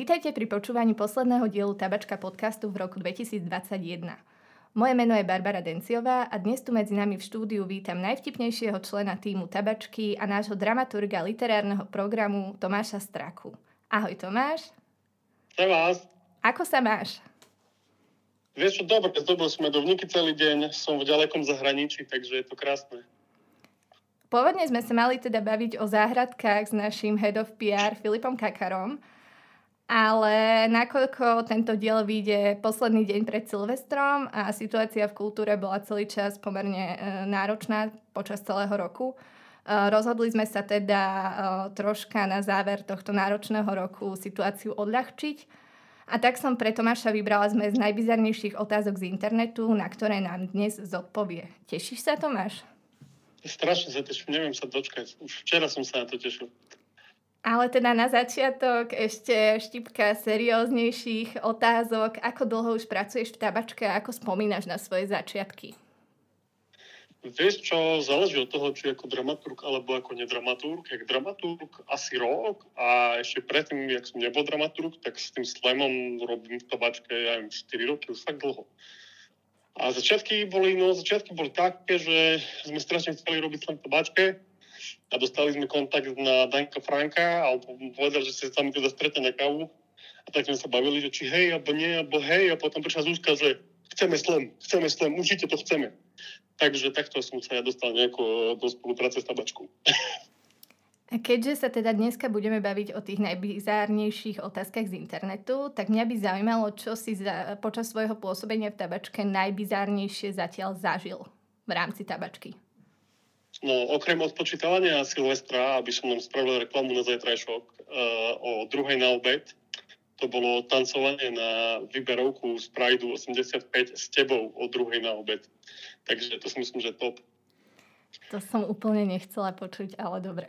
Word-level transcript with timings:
Vítajte 0.00 0.32
pri 0.32 0.48
počúvaní 0.48 0.96
posledného 0.96 1.44
dielu 1.52 1.76
Tabačka 1.76 2.16
podcastu 2.16 2.72
v 2.72 2.88
roku 2.88 2.96
2021. 2.96 3.44
Moje 4.72 4.92
meno 4.96 5.12
je 5.12 5.20
Barbara 5.28 5.60
Denciová 5.60 6.24
a 6.24 6.40
dnes 6.40 6.64
tu 6.64 6.72
medzi 6.72 6.96
nami 6.96 7.20
v 7.20 7.26
štúdiu 7.28 7.68
vítam 7.68 8.00
najvtipnejšieho 8.00 8.80
člena 8.80 9.20
týmu 9.20 9.44
Tabačky 9.52 10.16
a 10.16 10.24
nášho 10.24 10.56
dramaturga 10.56 11.20
literárneho 11.20 11.84
programu 11.92 12.56
Tomáša 12.56 12.96
Straku. 12.96 13.52
Ahoj 13.92 14.16
Tomáš. 14.16 14.72
Pre 15.52 15.68
vás. 15.68 16.00
Ako 16.40 16.64
sa 16.64 16.80
máš? 16.80 17.20
Vieš 18.56 18.80
čo, 18.80 18.84
dobre, 18.88 19.12
zdobil 19.20 19.52
som 19.52 19.68
medovníky 19.68 20.08
celý 20.08 20.32
deň, 20.32 20.72
som 20.72 20.96
v 20.96 21.04
ďalekom 21.04 21.44
zahraničí, 21.44 22.08
takže 22.08 22.40
je 22.40 22.44
to 22.48 22.56
krásne. 22.56 23.04
Pôvodne 24.32 24.64
sme 24.64 24.80
sa 24.80 24.96
mali 24.96 25.20
teda 25.20 25.44
baviť 25.44 25.76
o 25.76 25.84
záhradkách 25.84 26.64
s 26.64 26.72
našim 26.72 27.20
head 27.20 27.36
of 27.36 27.52
PR 27.60 27.92
Filipom 28.00 28.40
Kakarom, 28.40 28.96
ale 29.90 30.70
nakoľko 30.70 31.50
tento 31.50 31.74
diel 31.74 32.06
vyjde 32.06 32.62
posledný 32.62 33.02
deň 33.02 33.26
pred 33.26 33.50
Silvestrom 33.50 34.30
a 34.30 34.54
situácia 34.54 35.10
v 35.10 35.18
kultúre 35.18 35.58
bola 35.58 35.82
celý 35.82 36.06
čas 36.06 36.38
pomerne 36.38 36.94
e, 36.94 36.96
náročná 37.26 37.90
počas 38.14 38.38
celého 38.46 38.70
roku, 38.70 39.10
e, 39.10 39.14
rozhodli 39.90 40.30
sme 40.30 40.46
sa 40.46 40.62
teda 40.62 41.02
e, 41.02 41.30
troška 41.74 42.22
na 42.30 42.38
záver 42.38 42.86
tohto 42.86 43.10
náročného 43.10 43.66
roku 43.66 44.14
situáciu 44.14 44.78
odľahčiť. 44.78 45.58
A 46.06 46.22
tak 46.22 46.38
som 46.38 46.54
pre 46.54 46.70
Tomáša 46.70 47.10
vybrala 47.10 47.50
sme 47.50 47.66
z 47.66 47.74
najbizarnejších 47.82 48.54
otázok 48.62 48.94
z 48.94 49.10
internetu, 49.10 49.66
na 49.74 49.90
ktoré 49.90 50.22
nám 50.22 50.54
dnes 50.54 50.78
zodpovie. 50.78 51.50
Tešíš 51.66 52.06
sa, 52.06 52.14
Tomáš? 52.14 52.62
Strašne 53.42 53.90
sa 53.90 54.06
teším, 54.06 54.38
neviem 54.38 54.54
sa 54.54 54.70
dočkať. 54.70 55.18
Už 55.18 55.42
včera 55.42 55.66
som 55.66 55.82
sa 55.82 56.02
na 56.02 56.06
to 56.06 56.14
tešil. 56.14 56.46
Ale 57.40 57.72
teda 57.72 57.96
na 57.96 58.12
začiatok 58.12 58.92
ešte 58.92 59.56
štipka 59.64 60.12
serióznejších 60.12 61.40
otázok. 61.40 62.20
Ako 62.20 62.44
dlho 62.44 62.76
už 62.76 62.84
pracuješ 62.84 63.32
v 63.32 63.40
tabačke 63.40 63.88
a 63.88 63.96
ako 63.96 64.12
spomínaš 64.12 64.68
na 64.68 64.76
svoje 64.76 65.08
začiatky? 65.08 65.72
Vieš 67.20 67.64
čo, 67.64 67.76
záleží 68.00 68.40
od 68.40 68.48
toho, 68.48 68.72
či 68.72 68.92
ako 68.92 69.08
dramaturg 69.08 69.60
alebo 69.64 69.92
ako 69.96 70.20
nedramaturg. 70.20 70.84
Jak 70.88 71.04
dramaturg 71.08 71.68
asi 71.88 72.16
rok 72.16 72.64
a 72.76 73.20
ešte 73.20 73.44
predtým, 73.44 73.88
jak 73.88 74.08
som 74.08 74.20
nebol 74.20 74.44
dramaturg, 74.44 74.96
tak 75.00 75.16
s 75.20 75.32
tým 75.32 75.44
slemom 75.44 76.20
robím 76.24 76.60
v 76.60 76.68
tabačke, 76.68 77.12
neviem, 77.12 77.52
4 77.52 77.92
roky, 77.92 78.12
už 78.12 78.24
fakt 78.24 78.40
dlho. 78.40 78.64
A 79.80 79.92
začiatky 79.92 80.48
boli, 80.48 80.76
no, 80.76 80.92
začiatky 80.92 81.32
boli 81.32 81.52
také, 81.52 82.00
že 82.00 82.40
sme 82.68 82.80
strašne 82.80 83.16
chceli 83.16 83.40
robiť 83.40 83.60
slam 83.64 83.76
v 83.80 83.84
tabačke 83.84 84.24
a 85.10 85.18
dostali 85.18 85.54
sme 85.54 85.66
kontakt 85.66 86.06
na 86.16 86.46
Danka 86.46 86.80
Franka 86.80 87.46
a 87.46 87.58
povedal, 87.94 88.22
že 88.22 88.32
sa 88.32 88.50
tam 88.50 88.70
teda 88.70 88.88
stretne 88.90 89.28
na 89.28 89.32
kávu. 89.34 89.66
A 90.24 90.28
tak 90.30 90.46
sme 90.46 90.56
sa 90.58 90.68
bavili, 90.68 91.00
že 91.00 91.10
či 91.10 91.26
hej, 91.26 91.56
alebo 91.56 91.72
nie, 91.72 91.96
alebo 91.96 92.20
hej. 92.20 92.52
A 92.52 92.60
potom 92.60 92.84
prišla 92.84 93.08
Zuzka, 93.08 93.34
že 93.34 93.58
chceme 93.96 94.16
slam, 94.20 94.52
chceme 94.62 94.88
slam, 94.88 95.16
určite 95.16 95.48
to 95.48 95.56
chceme. 95.58 95.90
Takže 96.60 96.92
takto 96.92 97.24
som 97.24 97.40
sa 97.40 97.58
ja 97.58 97.62
dostal 97.64 97.96
nejako 97.96 98.54
do 98.60 98.68
spolupráce 98.68 99.24
s 99.24 99.26
tabačkou. 99.26 99.64
A 101.10 101.18
keďže 101.18 101.66
sa 101.66 101.68
teda 101.74 101.90
dneska 101.90 102.30
budeme 102.30 102.62
baviť 102.62 102.94
o 102.94 103.02
tých 103.02 103.18
najbizárnejších 103.18 104.38
otázkach 104.46 104.86
z 104.86 104.94
internetu, 104.94 105.66
tak 105.74 105.90
mňa 105.90 106.06
by 106.06 106.14
zaujímalo, 106.14 106.70
čo 106.78 106.94
si 106.94 107.18
za, 107.18 107.58
počas 107.58 107.90
svojho 107.90 108.14
pôsobenia 108.14 108.70
v 108.70 108.78
tabačke 108.78 109.26
najbizárnejšie 109.26 110.30
zatiaľ 110.30 110.78
zažil 110.78 111.26
v 111.66 111.72
rámci 111.74 112.06
tabačky. 112.06 112.54
No, 113.60 113.92
okrem 113.92 114.16
odpočítavania 114.24 115.04
Silvestra, 115.04 115.76
aby 115.76 115.92
som 115.92 116.08
nám 116.08 116.24
spravil 116.24 116.64
reklamu 116.64 116.96
na 116.96 117.04
zajtrajšok, 117.04 117.60
uh, 117.60 118.32
o 118.40 118.64
druhej 118.72 118.96
na 118.96 119.12
obed, 119.20 119.52
to 120.16 120.28
bolo 120.32 120.64
tancovanie 120.64 121.28
na 121.28 121.80
vyberovku 121.92 122.56
z 122.56 122.72
Prideu 122.72 123.12
85 123.12 123.96
s 123.96 124.08
tebou 124.08 124.52
o 124.56 124.64
druhej 124.68 125.04
na 125.04 125.12
obed. 125.12 125.44
Takže 126.08 126.40
to 126.40 126.48
si 126.48 126.56
myslím, 126.60 126.80
že 126.80 126.96
top. 126.96 127.20
To 128.32 128.40
som 128.40 128.64
úplne 128.64 129.04
nechcela 129.04 129.52
počuť, 129.52 130.00
ale 130.00 130.24
dobre. 130.24 130.46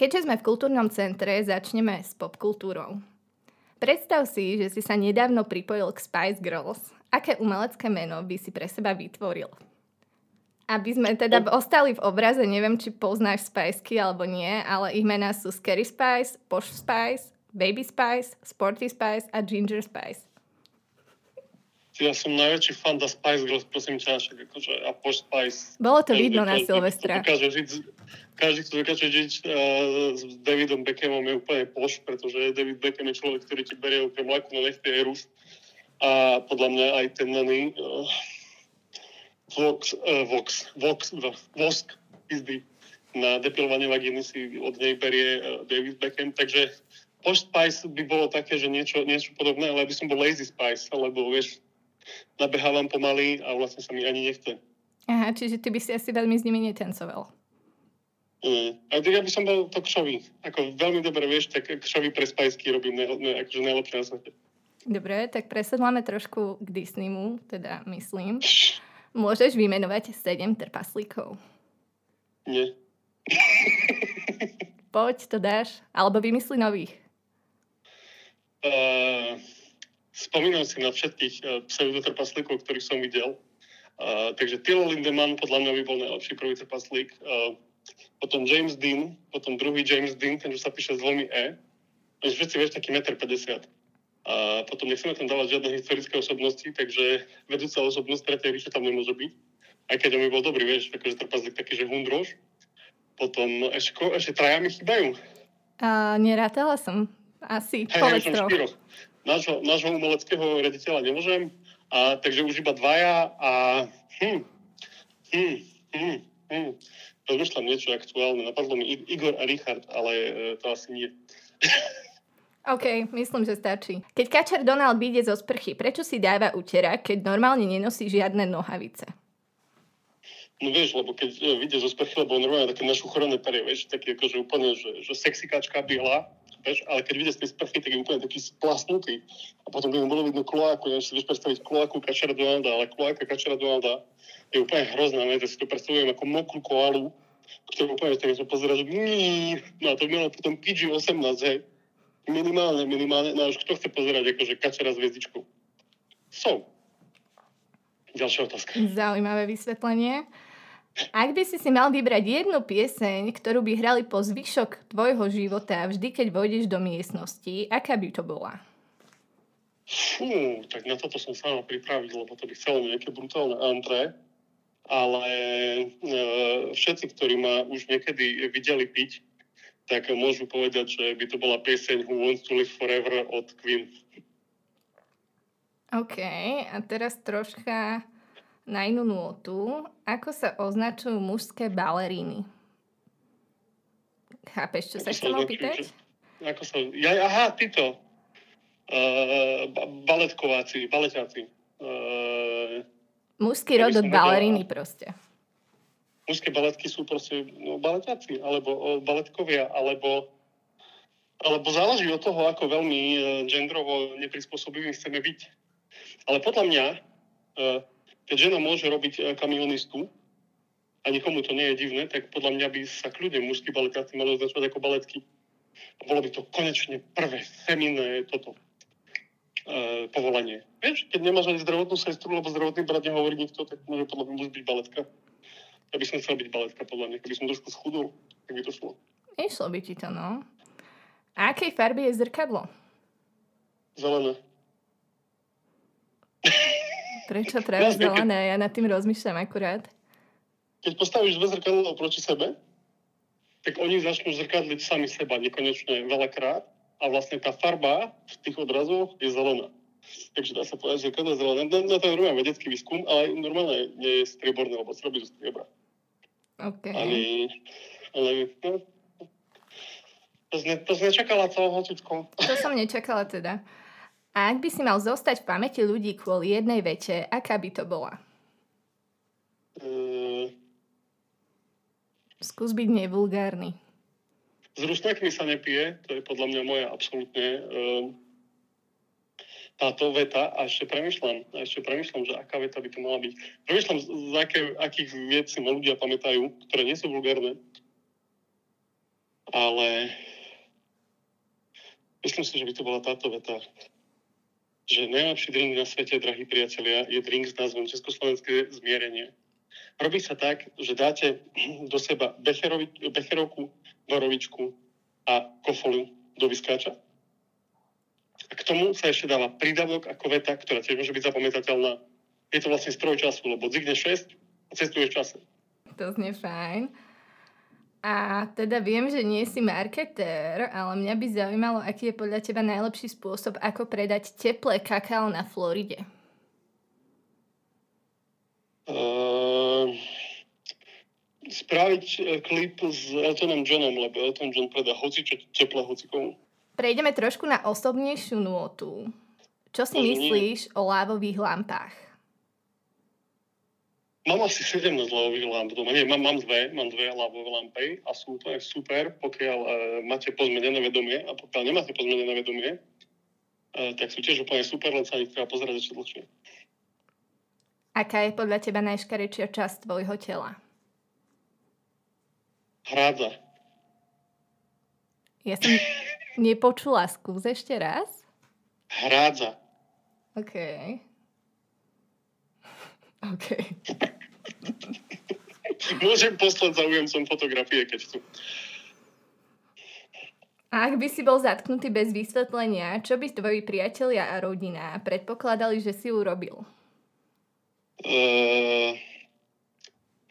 Keďže 0.00 0.24
sme 0.24 0.40
v 0.40 0.44
kultúrnom 0.44 0.88
centre, 0.88 1.44
začneme 1.44 2.00
s 2.00 2.16
popkultúrou. 2.16 3.09
Predstav 3.80 4.28
si, 4.28 4.60
že 4.60 4.68
si 4.68 4.84
sa 4.84 4.92
nedávno 4.92 5.48
pripojil 5.48 5.88
k 5.96 6.04
Spice 6.04 6.38
Girls. 6.44 6.92
Aké 7.08 7.40
umelecké 7.40 7.88
meno 7.88 8.20
by 8.20 8.36
si 8.36 8.52
pre 8.52 8.68
seba 8.68 8.92
vytvoril? 8.92 9.48
Aby 10.68 10.90
sme 10.94 11.16
teda 11.16 11.42
ostali 11.50 11.96
v 11.96 12.04
obraze, 12.04 12.44
neviem, 12.44 12.76
či 12.76 12.92
poznáš 12.92 13.48
Spiceky 13.48 13.96
alebo 13.96 14.28
nie, 14.28 14.62
ale 14.62 14.94
ich 14.94 15.02
mená 15.02 15.32
sú 15.32 15.48
Scary 15.48 15.82
Spice, 15.82 16.36
Posh 16.46 16.70
Spice, 16.76 17.32
Baby 17.50 17.82
Spice, 17.82 18.36
Sporty 18.44 18.86
Spice 18.86 19.26
a 19.32 19.42
Ginger 19.42 19.82
Spice 19.82 20.30
ja 22.00 22.16
som 22.16 22.32
najväčší 22.32 22.72
fan 22.80 22.96
da 22.96 23.06
Spice 23.06 23.44
Girls, 23.44 23.68
prosím 23.68 24.00
ťa, 24.00 24.16
však 24.16 24.36
akože 24.48 24.72
a 24.88 24.90
po 24.96 25.12
Spice. 25.12 25.76
Bolo 25.76 26.00
to 26.00 26.16
vidno 26.16 26.48
na 26.48 26.56
Silvestra. 26.64 27.20
Dokáže 27.20 27.52
žiť, 27.52 27.68
každý, 28.40 28.64
kto 28.64 28.80
dokáže 28.80 29.06
žiť 29.12 29.32
uh, 29.44 30.16
s 30.16 30.22
Davidom 30.40 30.82
Beckhamom 30.82 31.28
je 31.28 31.36
úplne 31.36 31.64
poš, 31.76 32.00
pretože 32.08 32.56
David 32.56 32.80
Beckham 32.80 33.12
je 33.12 33.20
človek, 33.20 33.44
ktorý 33.44 33.62
ti 33.68 33.76
berie 33.76 34.08
okrem 34.08 34.26
laku 34.26 34.56
na 34.56 34.72
nechty 34.72 34.88
aj 34.88 35.02
rúst. 35.04 35.28
A 36.00 36.40
podľa 36.48 36.68
mňa 36.72 36.86
aj 36.96 37.06
ten 37.20 37.28
daný 37.28 37.76
uh, 37.76 38.08
Vox, 39.52 39.92
uh, 39.92 40.24
Vox, 40.24 40.72
Vox, 40.80 41.12
Vox, 41.12 41.36
Vosk, 41.52 41.86
pizdy, 42.32 42.64
na 43.12 43.36
depilovanie 43.42 43.90
vagíny 43.90 44.24
si 44.24 44.56
od 44.56 44.80
nej 44.80 44.96
berie 44.96 45.44
uh, 45.44 45.68
David 45.68 46.00
Beckham, 46.00 46.32
takže 46.32 46.72
Post 47.20 47.52
Spice 47.52 47.84
by 47.84 48.02
bolo 48.08 48.32
také, 48.32 48.56
že 48.56 48.72
niečo, 48.72 49.04
niečo 49.04 49.36
podobné, 49.36 49.68
ale 49.68 49.84
by 49.84 49.92
som 49.92 50.08
bol 50.08 50.16
Lazy 50.16 50.48
Spice, 50.48 50.88
lebo 50.88 51.28
vieš, 51.28 51.60
nabehávam 52.40 52.88
pomaly 52.88 53.44
a 53.44 53.52
vlastne 53.60 53.84
sa 53.84 53.92
mi 53.92 54.08
ani 54.08 54.32
nechce. 54.32 54.56
Aha, 55.04 55.36
čiže 55.36 55.60
ty 55.60 55.68
by 55.68 55.80
si 55.82 55.92
asi 55.92 56.10
veľmi 56.16 56.32
s 56.38 56.46
nimi 56.48 56.64
netancoval. 56.64 57.39
A 58.40 59.04
ja 59.04 59.20
by 59.20 59.28
som 59.28 59.44
bol 59.44 59.68
to 59.68 59.84
kšový. 59.84 60.24
Ako 60.48 60.72
veľmi 60.80 61.04
dobre 61.04 61.28
vieš, 61.28 61.52
tak 61.52 61.68
kšový 61.68 62.08
pre 62.08 62.24
spajsky 62.24 62.72
robím 62.72 62.96
ne, 62.96 63.04
ne, 63.20 63.32
akože 63.44 63.60
najlepšie 63.60 63.96
na 64.00 64.04
svete. 64.04 64.30
Dobre, 64.88 65.28
tak 65.28 65.52
presedláme 65.52 66.00
trošku 66.00 66.56
k 66.64 66.68
Disneymu, 66.72 67.36
teda 67.52 67.84
myslím. 67.92 68.40
Môžeš 69.12 69.52
vymenovať 69.60 70.16
sedem 70.16 70.56
trpaslíkov? 70.56 71.36
Nie. 72.48 72.72
Poď, 74.94 75.16
to 75.28 75.36
dáš. 75.36 75.84
Alebo 75.92 76.16
vymysli 76.24 76.56
nových. 76.56 76.96
Uh, 78.64 79.36
spomínam 80.16 80.64
si 80.64 80.80
na 80.80 80.92
všetkých 80.92 81.34
uh, 81.44 81.60
pseudotrpaslíkov, 81.68 82.64
ktorých 82.64 82.84
som 82.84 83.04
videl. 83.04 83.36
Uh, 84.00 84.32
takže 84.32 84.64
Tilo 84.64 84.88
Lindemann 84.88 85.36
podľa 85.36 85.60
mňa 85.60 85.72
by 85.76 85.82
bol 85.84 85.96
najlepší 86.00 86.32
prvý 86.40 86.54
trpaslík. 86.56 87.12
Uh, 87.20 87.56
potom 88.20 88.44
James 88.44 88.76
Dean, 88.76 89.16
potom 89.32 89.56
druhý 89.56 89.84
James 89.86 90.14
Dean, 90.16 90.36
ten, 90.36 90.52
čo 90.52 90.60
sa 90.60 90.70
píše 90.70 90.96
s 90.96 91.00
dvomi 91.00 91.28
E. 91.30 91.56
Takže 92.20 92.34
všetci 92.36 92.54
vieš, 92.60 92.70
taký 92.76 92.92
1,50 92.92 93.16
m. 93.56 93.62
A 94.28 94.62
potom 94.68 94.92
nechceme 94.92 95.16
tam 95.16 95.26
dávať 95.26 95.56
žiadne 95.56 95.80
historické 95.80 96.14
osobnosti, 96.20 96.68
takže 96.68 97.24
vedúca 97.48 97.80
osobnosť 97.80 98.22
tretej 98.28 98.50
ríše 98.52 98.68
tam 98.68 98.84
nemôže 98.84 99.16
byť. 99.16 99.32
Aj 99.90 99.96
keď 99.96 100.10
on 100.20 100.22
by 100.28 100.30
bol 100.30 100.44
dobrý, 100.44 100.68
vieš, 100.68 100.92
akože 100.92 101.16
trpaslík 101.24 101.56
taký, 101.56 101.80
že 101.80 101.88
hundrož. 101.88 102.36
Potom 103.16 103.72
ešte, 103.72 103.96
ešte 104.12 104.32
traja 104.36 104.60
mi 104.60 104.68
chýbajú. 104.68 105.16
Uh, 105.80 106.20
nerátala 106.20 106.76
som. 106.76 107.08
Asi, 107.40 107.88
hey, 107.88 108.20
povedz 108.20 108.28
troch 108.28 108.76
nášho, 109.24 109.60
nášho 109.64 109.90
umeleckého 109.96 110.60
rediteľa 110.64 111.00
nemôžem, 111.04 111.42
a, 111.90 112.16
takže 112.20 112.46
už 112.46 112.62
iba 112.62 112.72
dvaja 112.72 113.34
a 113.36 113.50
hm, 114.20 114.40
hm, 115.32 115.56
hm, 115.94 116.18
hm. 116.50 116.70
Rozmýšľam 117.30 117.64
niečo 117.64 117.94
aktuálne. 117.94 118.42
Napadlo 118.42 118.74
mi 118.74 118.90
Igor 119.06 119.38
a 119.38 119.46
Richard, 119.46 119.86
ale 119.94 120.10
e, 120.10 120.32
to 120.58 120.74
asi 120.74 120.88
nie. 120.90 121.08
OK, 122.74 123.08
myslím, 123.14 123.46
že 123.46 123.54
stačí. 123.56 124.02
Keď 124.18 124.26
kačer 124.26 124.60
Donald 124.66 124.98
vyjde 124.98 125.30
zo 125.30 125.38
sprchy, 125.38 125.78
prečo 125.78 126.02
si 126.02 126.18
dáva 126.18 126.50
utera, 126.58 126.98
keď 126.98 127.22
normálne 127.22 127.64
nenosí 127.64 128.10
žiadne 128.10 128.44
nohavice? 128.50 129.06
No 130.60 130.68
vieš, 130.68 130.92
lebo 130.92 131.16
keď 131.16 131.30
e, 131.40 131.46
vyjde 131.64 131.78
zo 131.80 131.88
sprchy, 131.88 132.20
lebo 132.20 132.36
normálne 132.36 132.68
také 132.74 132.84
našuchorené 132.84 133.38
perie, 133.38 133.64
vieš, 133.64 133.88
také 133.88 134.12
akože 134.12 134.36
úplne, 134.42 134.76
že, 134.76 135.06
že 135.06 135.12
sexy 135.16 135.48
kačka 135.48 135.80
biela, 135.86 136.28
vieš, 136.64 136.84
ale 136.88 137.00
keď 137.04 137.14
vidíš 137.16 137.36
tej 137.40 137.50
sprchy, 137.52 137.78
tak 137.80 137.90
je 137.92 137.98
úplne 138.00 138.20
taký 138.20 138.38
splasnutý. 138.40 139.24
A 139.64 139.68
potom 139.72 139.92
by 139.92 140.00
mu 140.04 140.08
bolo 140.08 140.22
vidno 140.28 140.42
kloáku, 140.44 140.88
neviem 140.88 141.04
si 141.04 141.16
vieš 141.16 141.28
predstaviť 141.28 141.64
kloáku 141.64 142.00
kačera 142.00 142.36
Donalda, 142.36 142.70
ale 142.70 142.92
kloáka 142.92 143.24
kačera 143.24 143.56
Donalda 143.56 144.04
je 144.50 144.62
úplne 144.62 144.84
hrozná, 144.96 145.22
ne? 145.24 145.40
si 145.40 145.56
to 145.56 145.66
predstavujem 145.66 146.10
ako 146.10 146.24
mokrú 146.26 146.60
koalu, 146.64 147.04
ktorú 147.74 147.94
úplne 147.94 148.18
tak 148.18 148.34
sa 148.34 148.46
pozera, 148.46 148.74
že 148.74 148.84
no 148.86 149.86
a 149.90 149.94
to 149.96 150.06
by 150.06 150.12
malo 150.16 150.30
potom 150.30 150.58
PG-18, 150.58 151.38
hej. 151.46 151.58
Minimálne, 152.28 152.86
minimálne, 152.86 153.34
no 153.34 153.50
už 153.50 153.58
kto 153.66 153.74
chce 153.80 153.88
pozerať 153.90 154.36
akože 154.36 154.54
kačera 154.60 154.94
s 154.94 155.00
hviezdičkou. 155.00 155.42
So, 156.30 156.62
ďalšia 158.14 158.46
otázka. 158.46 158.78
Zaujímavé 158.94 159.50
vysvetlenie. 159.50 160.28
Ak 161.14 161.32
by 161.32 161.42
si 161.46 161.56
si 161.56 161.70
mal 161.70 161.88
vybrať 161.88 162.24
jednu 162.26 162.60
pieseň, 162.60 163.30
ktorú 163.32 163.62
by 163.64 163.72
hrali 163.78 164.02
po 164.04 164.20
zvyšok 164.20 164.90
tvojho 164.90 165.24
života 165.30 165.86
vždy, 165.86 166.12
keď 166.12 166.26
vojdeš 166.34 166.64
do 166.66 166.82
miestnosti, 166.82 167.70
aká 167.70 167.96
by 167.96 168.08
to 168.10 168.22
bola? 168.26 168.58
Fú, 169.90 170.62
tak 170.70 170.86
na 170.86 170.94
toto 170.94 171.18
som 171.18 171.34
sa 171.34 171.50
mal 171.50 171.64
pripraviť, 171.66 172.10
lebo 172.14 172.34
to 172.36 172.46
by 172.46 172.54
chcelo 172.54 172.86
nejaké 172.86 173.10
brutálne 173.10 173.58
antré. 173.58 174.14
Ale 174.90 175.22
e, 175.22 175.84
všetci, 176.74 177.14
ktorí 177.14 177.38
ma 177.38 177.62
už 177.70 177.86
niekedy 177.86 178.50
videli 178.50 178.90
piť, 178.90 179.22
tak 179.86 180.10
môžu 180.10 180.46
povedať, 180.46 180.98
že 180.98 181.14
by 181.14 181.24
to 181.26 181.36
bola 181.38 181.58
pieseň 181.62 182.06
Who 182.06 182.26
Wants 182.26 182.46
to 182.46 182.58
Live 182.58 182.70
Forever 182.78 183.26
od 183.30 183.50
Queen. 183.62 183.90
OK, 185.90 186.22
a 186.70 186.78
teraz 186.86 187.18
troška 187.18 188.06
na 188.70 188.86
inú 188.86 189.02
nôtu. 189.02 189.82
Ako 190.06 190.30
sa 190.30 190.54
označujú 190.54 191.18
mužské 191.18 191.66
baleríny? 191.66 192.46
Chápeš, 194.54 194.94
čo 194.94 194.98
ako 195.02 195.04
sa 195.04 195.10
chcem 195.10 195.34
opýtať? 195.34 195.76
Ako 196.40 196.62
sa... 196.62 196.76
Ja, 196.94 197.12
aha, 197.26 197.44
títo. 197.58 197.98
Uh, 198.90 199.70
baletkováci, 200.06 200.86
baletáci. 200.86 201.50
Uh, 201.82 202.82
Mužský 203.42 203.78
rod 203.82 203.94
od 203.98 204.06
baleríny 204.06 204.62
proste. 204.66 205.10
Mužské 206.30 206.54
baletky 206.54 206.86
sú 206.86 207.02
proste 207.02 207.50
no, 207.58 207.82
baletáci, 207.82 208.38
alebo 208.38 209.02
baletkovia, 209.02 209.66
alebo 209.74 210.30
alebo 211.40 211.72
záleží 211.72 212.04
od 212.12 212.20
toho, 212.20 212.52
ako 212.52 212.68
veľmi 212.68 213.00
genderovo 213.48 214.12
neprispôsobivým 214.20 214.92
chceme 214.92 215.24
byť. 215.24 215.38
Ale 216.28 216.44
podľa 216.44 216.64
mňa 216.68 216.84
keď 218.30 218.38
žena 218.38 218.62
môže 218.62 218.86
robiť 218.86 219.14
e, 219.18 219.20
kamionistu 219.34 220.06
a 221.02 221.10
nikomu 221.10 221.42
to 221.42 221.50
nie 221.50 221.74
je 221.74 221.82
divné, 221.82 222.06
tak 222.06 222.30
podľa 222.30 222.54
mňa 222.54 222.66
by 222.70 222.80
sa 222.86 223.10
kľudne 223.10 223.42
mužský 223.42 223.74
baletáci 223.74 224.14
mali 224.14 224.38
označovať 224.38 224.70
ako 224.70 224.78
baletky. 224.78 225.18
Bolo 226.06 226.22
by 226.22 226.30
to 226.30 226.46
konečne 226.54 227.02
prvé 227.18 227.42
feminné 227.66 228.22
toto 228.30 228.54
e, 229.66 230.06
povolanie. 230.14 230.62
Vieš, 230.78 231.10
keď 231.10 231.20
nemáš 231.26 231.50
ani 231.50 231.58
zdravotnú 231.58 231.98
sestru, 231.98 232.30
lebo 232.30 232.54
zdravotný 232.54 232.86
brat 232.86 233.02
nehovorí 233.02 233.34
nikto, 233.34 233.66
tak 233.66 233.82
môže 233.90 234.06
podľa 234.06 234.30
mňa 234.30 234.46
byť 234.54 234.64
baletka. 234.64 235.00
Ja 235.90 235.96
by 235.98 236.06
som 236.06 236.22
chcel 236.22 236.38
byť 236.38 236.48
baletka, 236.54 236.86
podľa 236.86 237.06
mňa. 237.10 237.18
Keby 237.26 237.34
som 237.34 237.50
trošku 237.50 237.74
schudol, 237.74 238.14
tak 238.46 238.54
by 238.54 238.62
to 238.62 238.70
šlo. 238.70 238.94
Išlo 239.34 239.66
by 239.66 239.80
ti 239.82 239.98
to, 239.98 240.06
no. 240.06 240.46
A 241.34 241.50
akej 241.50 241.74
farby 241.74 242.06
je 242.06 242.22
zrkadlo? 242.22 242.70
Zelené. 243.98 244.38
Prečo 247.30 247.62
práve 247.62 247.94
zelené? 247.94 248.50
Ja 248.50 248.58
nad 248.58 248.74
tým 248.74 248.90
rozmýšľam 248.90 249.38
akurát. 249.38 249.86
Keď 250.82 250.98
postavíš 250.98 251.38
dve 251.38 251.46
zrkadlá 251.54 251.94
proti 251.94 252.18
sebe, 252.18 252.58
tak 253.62 253.78
oni 253.78 254.02
začnú 254.02 254.34
zrkadliť 254.34 254.80
sami 254.82 255.06
seba 255.06 255.38
nekonečne 255.38 256.10
veľakrát 256.10 256.66
a 256.98 257.04
vlastne 257.06 257.38
tá 257.38 257.54
farba 257.54 258.10
v 258.26 258.34
tých 258.42 258.56
obrazoch 258.58 259.14
je 259.22 259.30
zelená. 259.30 259.70
Takže 260.34 260.58
dá 260.58 260.66
sa 260.66 260.74
povedať, 260.74 260.96
že 260.98 261.04
zrkadlo 261.14 261.30
je 261.30 261.38
zelené. 261.38 261.62
Na, 261.70 261.78
na 261.86 261.96
to 262.02 262.10
normálne 262.10 262.42
vedecký 262.42 262.66
výskum, 262.66 263.06
ale 263.06 263.30
normálne 263.30 263.94
nie 263.94 264.26
je 264.26 264.34
strieborné, 264.34 264.74
lebo 264.74 264.90
sa 264.90 265.06
robí 265.06 265.22
zo 265.22 265.30
striebra. 265.30 265.70
OK. 266.58 266.84
Ale, 266.90 267.14
ale 268.10 268.30
no, 268.66 268.82
to, 270.50 270.56
zne, 270.58 270.82
to 270.82 270.92
nečakala 270.98 271.46
toho 271.46 271.70
hocičko. 271.78 272.26
To 272.26 272.54
som 272.58 272.74
nečakala 272.74 273.22
teda. 273.22 273.62
A 274.30 274.54
ak 274.54 274.62
by 274.62 274.68
si 274.70 274.80
mal 274.86 275.02
zostať 275.02 275.42
v 275.42 275.48
pamäti 275.48 275.82
ľudí 275.82 276.14
kvôli 276.14 276.54
jednej 276.54 276.80
vete, 276.86 277.26
aká 277.26 277.58
by 277.58 277.70
to 277.74 277.82
bola? 277.82 278.14
Mm. 279.82 280.54
Skús 282.38 282.70
byť 282.72 282.88
nevulgárny. 282.88 283.74
S 284.78 284.82
rusnakmi 284.86 285.34
sa 285.34 285.44
nepije, 285.44 285.98
to 286.06 286.16
je 286.16 286.22
podľa 286.22 286.46
mňa 286.46 286.62
moja 286.62 286.86
absolútne 286.94 287.46
um, 287.58 288.04
táto 289.82 290.14
veta 290.14 290.54
a 290.54 290.70
ešte 290.70 290.86
premyšľam, 290.86 291.42
a 291.52 291.58
ešte 291.66 291.82
premyšľam, 291.82 292.22
že 292.28 292.38
aká 292.38 292.62
veta 292.62 292.78
by 292.78 292.88
to 292.92 292.98
mala 293.02 293.18
byť. 293.18 293.32
Premyšľam, 293.66 293.98
z 293.98 294.34
aké, 294.38 294.60
akých 294.78 295.10
vied 295.26 295.46
si 295.50 295.58
ma 295.58 295.74
ľudia 295.74 295.98
pamätajú, 295.98 296.48
ktoré 296.70 296.82
nie 296.86 296.94
sú 296.94 297.10
vulgárne, 297.10 297.58
ale 299.50 300.14
myslím 302.22 302.44
si, 302.46 302.60
že 302.62 302.66
by 302.68 302.72
to 302.76 302.86
bola 302.86 303.00
táto 303.02 303.26
veta 303.32 303.58
že 304.90 305.06
najlepší 305.06 305.54
drink 305.54 305.78
na 305.78 305.86
svete, 305.86 306.18
drahí 306.18 306.42
priatelia, 306.42 307.06
je 307.06 307.22
drink 307.22 307.46
s 307.46 307.54
názvom 307.54 307.86
Československé 307.86 308.74
zmierenie. 308.74 309.30
Robí 310.02 310.18
sa 310.18 310.34
tak, 310.34 310.66
že 310.82 310.98
dáte 310.98 311.38
do 311.86 311.98
seba 312.02 312.34
becherovi, 312.42 312.90
becherovku, 313.14 313.70
borovičku 314.10 314.74
a 315.30 315.46
kofolu 315.62 316.10
do 316.42 316.50
vyskáča. 316.50 316.98
A 318.50 318.52
k 318.58 318.66
tomu 318.66 318.90
sa 318.90 319.14
ešte 319.14 319.30
dáva 319.30 319.52
prídavok 319.52 320.10
ako 320.10 320.26
veta, 320.26 320.58
ktorá 320.58 320.82
tiež 320.82 320.98
môže 320.98 321.14
byť 321.14 321.22
zapamätateľná. 321.22 322.02
Je 322.50 322.58
to 322.58 322.72
vlastne 322.72 322.90
stroj 322.90 323.14
času, 323.14 323.46
lebo 323.46 323.70
dzigne 323.70 323.94
6 323.94 324.26
a 324.34 324.72
cestuješ 324.74 325.14
čase. 325.14 325.38
To 325.94 326.10
znie 326.16 326.34
fajn. 326.34 326.90
A 328.00 328.48
teda 328.56 328.80
viem, 328.80 329.12
že 329.12 329.20
nie 329.20 329.44
si 329.44 329.60
marketér, 329.60 330.72
ale 330.72 331.04
mňa 331.04 331.14
by 331.20 331.26
zaujímalo, 331.36 331.78
aký 331.84 332.08
je 332.08 332.16
podľa 332.16 332.40
teba 332.40 332.64
najlepší 332.64 333.12
spôsob, 333.12 333.60
ako 333.60 333.84
predať 333.84 334.32
teplé 334.40 334.80
kakao 334.80 335.28
na 335.28 335.44
Floride. 335.44 336.00
Uh, 338.88 339.92
spraviť 341.44 342.04
e, 342.18 342.22
klip 342.40 342.80
s 342.80 343.12
Eltonom 343.12 343.66
Johnom, 343.66 343.94
lebo 343.98 344.16
Elton 344.16 344.54
John 344.54 344.72
predá 344.72 344.96
hocičo 344.96 345.36
teplé 345.52 345.84
hocikomu. 345.84 346.38
Prejdeme 346.78 347.12
trošku 347.12 347.44
na 347.44 347.60
osobnejšiu 347.66 348.40
nôtu. 348.40 349.12
Čo 349.70 349.84
si 349.86 350.00
myslíš 350.00 350.74
o 350.74 350.88
lávových 350.88 351.38
lampách? 351.38 352.09
Mám 354.30 354.46
asi 354.46 354.62
17 354.62 354.94
ľavových 355.10 355.42
lamp 355.50 355.74
doma. 355.74 355.90
Nie, 355.90 356.06
mám, 356.06 356.22
mám 356.22 356.38
dve, 356.38 356.70
mám 356.70 356.86
dve 356.86 357.10
ľavové 357.10 357.50
lampy 357.50 357.86
a 358.06 358.14
sú 358.14 358.38
to 358.38 358.54
super, 358.62 359.10
pokiaľ 359.18 359.58
uh, 359.58 359.70
máte 360.06 360.30
pozmenené 360.38 360.78
vedomie 360.78 361.18
a 361.26 361.34
pokiaľ 361.34 361.66
nemáte 361.66 361.90
pozmenené 361.98 362.38
vedomie, 362.38 362.78
uh, 362.78 363.90
tak 363.98 364.14
sú 364.14 364.22
tiež 364.22 364.46
úplne 364.46 364.62
super, 364.62 364.94
len 364.94 365.02
sa 365.02 365.18
ich 365.18 365.34
treba 365.34 365.50
pozerať 365.50 365.82
ešte 365.82 365.98
dlhšie. 365.98 366.22
Aká 367.98 368.22
je 368.22 368.38
podľa 368.38 368.62
teba 368.62 368.78
najškarečia 368.86 369.50
časť 369.50 369.90
tvojho 369.90 370.14
tela? 370.14 370.54
Hrádza. 372.86 373.34
Ja 375.42 375.58
som 375.58 375.74
nepočula, 376.46 377.10
skús 377.10 377.42
ešte 377.50 377.74
raz. 377.82 378.06
Hrádza. 378.94 379.58
OK. 380.38 380.54
OK. 383.34 383.46
Môžem 386.04 386.36
poslať 386.36 386.76
zaujímcom 386.76 387.22
fotografie, 387.26 387.86
keď 387.88 387.98
chcú. 388.04 388.18
A 390.70 390.86
ak 390.86 391.02
by 391.02 391.08
si 391.10 391.26
bol 391.26 391.42
zatknutý 391.42 391.90
bez 391.90 392.14
vysvetlenia, 392.14 393.02
čo 393.02 393.18
by 393.18 393.26
tvoji 393.34 393.66
priatelia 393.66 394.30
a 394.30 394.38
rodina 394.38 394.94
predpokladali, 395.02 395.82
že 395.82 395.90
si 395.90 396.14
urobil? 396.14 396.62
Uh, 398.06 398.94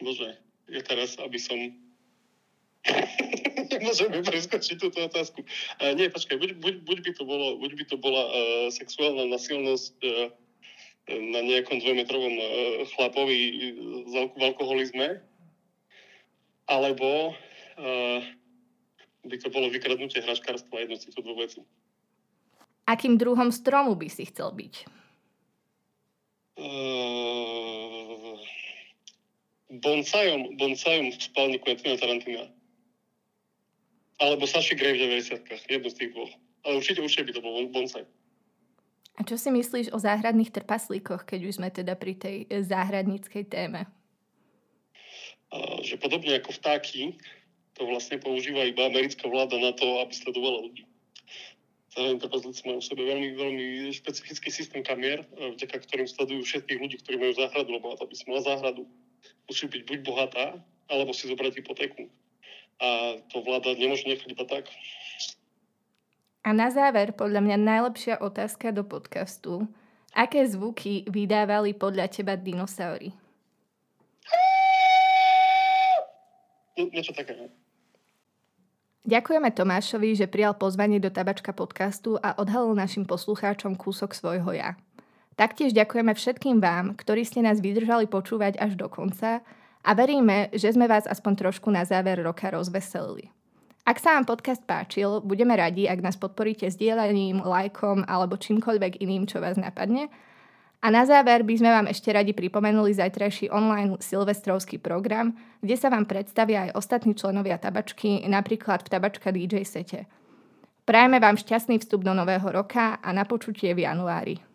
bože, 0.00 0.40
je 0.72 0.80
teraz, 0.80 1.20
aby 1.20 1.36
som... 1.36 1.58
Nemôžeme 3.70 4.24
preskočiť 4.24 4.80
túto 4.80 5.04
otázku. 5.04 5.44
Uh, 5.76 5.92
nie, 5.92 6.08
počkaj, 6.08 6.40
buď, 6.40 6.56
buď, 6.56 6.74
buď, 6.88 6.98
by 7.04 7.10
to 7.12 7.22
bolo, 7.28 7.60
buď 7.60 7.72
by 7.76 7.84
to 7.84 7.96
bola 8.00 8.22
uh, 8.24 8.66
sexuálna 8.72 9.28
nasilnosť 9.28 9.94
uh, 10.00 10.32
na 11.08 11.40
nejakom 11.42 11.80
dvojmetrovom 11.80 12.34
uh, 12.36 12.46
chlapovi 12.94 13.38
v 14.04 14.42
alkoholizme, 14.42 15.24
alebo 16.68 17.32
uh, 17.32 18.20
by 19.26 19.36
to 19.36 19.48
bolo 19.50 19.68
vykradnutie 19.68 20.22
hračkárstva 20.22 20.84
jedno 20.84 20.96
z 20.96 21.08
týchto 21.08 21.22
dvoch 21.24 21.40
vecí. 21.44 21.60
Akým 22.86 23.18
druhom 23.18 23.54
stromu 23.54 23.94
by 23.94 24.08
si 24.10 24.26
chcel 24.26 24.50
byť? 24.50 24.74
Uh, 26.58 28.36
bonsajom, 29.70 30.58
bonsajom 30.58 31.14
v 31.14 31.18
spálni 31.22 31.58
Quentina 31.62 31.94
Tarantina. 31.96 32.50
Alebo 34.20 34.44
Saši 34.44 34.76
Gray 34.76 34.98
v 34.98 35.16
90 35.16 35.48
Jedno 35.70 35.88
z 35.88 35.96
tých 35.96 36.10
dvoch. 36.12 36.32
Ale 36.68 36.76
určite, 36.76 37.00
určite 37.00 37.24
by 37.30 37.32
to 37.32 37.40
bol 37.40 37.54
bonsaj. 37.72 38.04
A 39.20 39.24
čo 39.28 39.36
si 39.36 39.52
myslíš 39.52 39.92
o 39.92 40.00
záhradných 40.00 40.48
trpaslíkoch, 40.48 41.28
keď 41.28 41.40
už 41.44 41.60
sme 41.60 41.68
teda 41.68 41.92
pri 41.92 42.16
tej 42.16 42.36
záhradníckej 42.48 43.44
téme? 43.52 43.84
že 45.82 45.98
podobne 45.98 46.38
ako 46.38 46.54
vtáky, 46.54 47.18
to 47.74 47.82
vlastne 47.82 48.22
používa 48.22 48.62
iba 48.62 48.86
americká 48.86 49.26
vláda 49.26 49.58
na 49.58 49.74
to, 49.74 49.98
aby 49.98 50.14
sledovala 50.14 50.70
ľudí. 50.70 50.86
Zároveň 51.90 52.22
trpezlíci 52.22 52.62
majú 52.70 52.78
v 52.78 52.86
sebe 52.86 53.02
veľmi, 53.02 53.28
veľmi 53.34 53.66
špecifický 53.90 54.46
systém 54.54 54.86
kamier, 54.86 55.26
vďaka 55.58 55.82
ktorým 55.90 56.06
sledujú 56.06 56.46
všetkých 56.46 56.78
ľudí, 56.78 56.96
ktorí 57.02 57.18
majú 57.18 57.34
záhradu, 57.34 57.70
lebo 57.74 57.98
to 57.98 58.06
by 58.06 58.14
si 58.14 58.24
mala 58.30 58.46
záhradu, 58.46 58.86
musí 59.50 59.66
byť 59.66 59.82
buď 59.90 59.98
bohatá, 60.06 60.46
alebo 60.86 61.10
si 61.10 61.26
zobrať 61.26 61.58
hypotéku. 61.58 62.06
A 62.78 63.18
to 63.34 63.42
vláda 63.42 63.74
nemôže 63.74 64.06
nechať 64.06 64.38
iba 64.38 64.46
tak. 64.46 64.70
A 66.40 66.56
na 66.56 66.72
záver, 66.72 67.12
podľa 67.12 67.44
mňa 67.44 67.56
najlepšia 67.60 68.14
otázka 68.24 68.72
do 68.72 68.80
podcastu. 68.80 69.68
Aké 70.16 70.42
zvuky 70.48 71.04
vydávali 71.06 71.76
podľa 71.76 72.08
teba 72.08 72.34
dinosaury? 72.34 73.12
Niečo 76.80 77.12
také. 77.12 77.36
No. 77.36 77.52
Ďakujeme 79.04 79.48
Tomášovi, 79.52 80.16
že 80.16 80.28
prijal 80.28 80.56
pozvanie 80.56 81.00
do 81.00 81.12
Tabačka 81.12 81.52
podcastu 81.56 82.20
a 82.20 82.36
odhalil 82.36 82.76
našim 82.76 83.08
poslucháčom 83.08 83.76
kúsok 83.76 84.12
svojho 84.12 84.52
ja. 84.52 84.76
Taktiež 85.40 85.72
ďakujeme 85.72 86.12
všetkým 86.12 86.60
vám, 86.60 86.96
ktorí 87.00 87.24
ste 87.24 87.40
nás 87.40 87.64
vydržali 87.64 88.04
počúvať 88.08 88.60
až 88.60 88.76
do 88.76 88.92
konca 88.92 89.40
a 89.80 89.90
veríme, 89.96 90.52
že 90.52 90.76
sme 90.76 90.84
vás 90.84 91.08
aspoň 91.08 91.48
trošku 91.48 91.72
na 91.72 91.88
záver 91.88 92.20
roka 92.20 92.52
rozveselili. 92.52 93.32
Ak 93.90 93.98
sa 93.98 94.14
vám 94.14 94.22
podcast 94.22 94.62
páčil, 94.62 95.18
budeme 95.26 95.50
radi, 95.58 95.90
ak 95.90 95.98
nás 95.98 96.14
podporíte 96.14 96.62
sdielaním, 96.70 97.42
lajkom 97.42 98.06
alebo 98.06 98.38
čímkoľvek 98.38 99.02
iným, 99.02 99.26
čo 99.26 99.42
vás 99.42 99.58
napadne. 99.58 100.06
A 100.78 100.94
na 100.94 101.02
záver 101.02 101.42
by 101.42 101.58
sme 101.58 101.74
vám 101.74 101.90
ešte 101.90 102.14
radi 102.14 102.30
pripomenuli 102.30 102.94
zajtrajší 102.94 103.50
online 103.50 103.98
silvestrovský 103.98 104.78
program, 104.78 105.34
kde 105.58 105.74
sa 105.74 105.90
vám 105.90 106.06
predstavia 106.06 106.70
aj 106.70 106.78
ostatní 106.78 107.18
členovia 107.18 107.58
tabačky, 107.58 108.22
napríklad 108.30 108.86
v 108.86 108.92
tabačka 108.94 109.34
DJ 109.34 109.66
sete. 109.66 110.06
Prajeme 110.86 111.18
vám 111.18 111.34
šťastný 111.34 111.82
vstup 111.82 112.06
do 112.06 112.14
nového 112.14 112.46
roka 112.46 112.94
a 112.94 113.10
na 113.10 113.26
počutie 113.26 113.74
v 113.74 113.90
januári. 113.90 114.49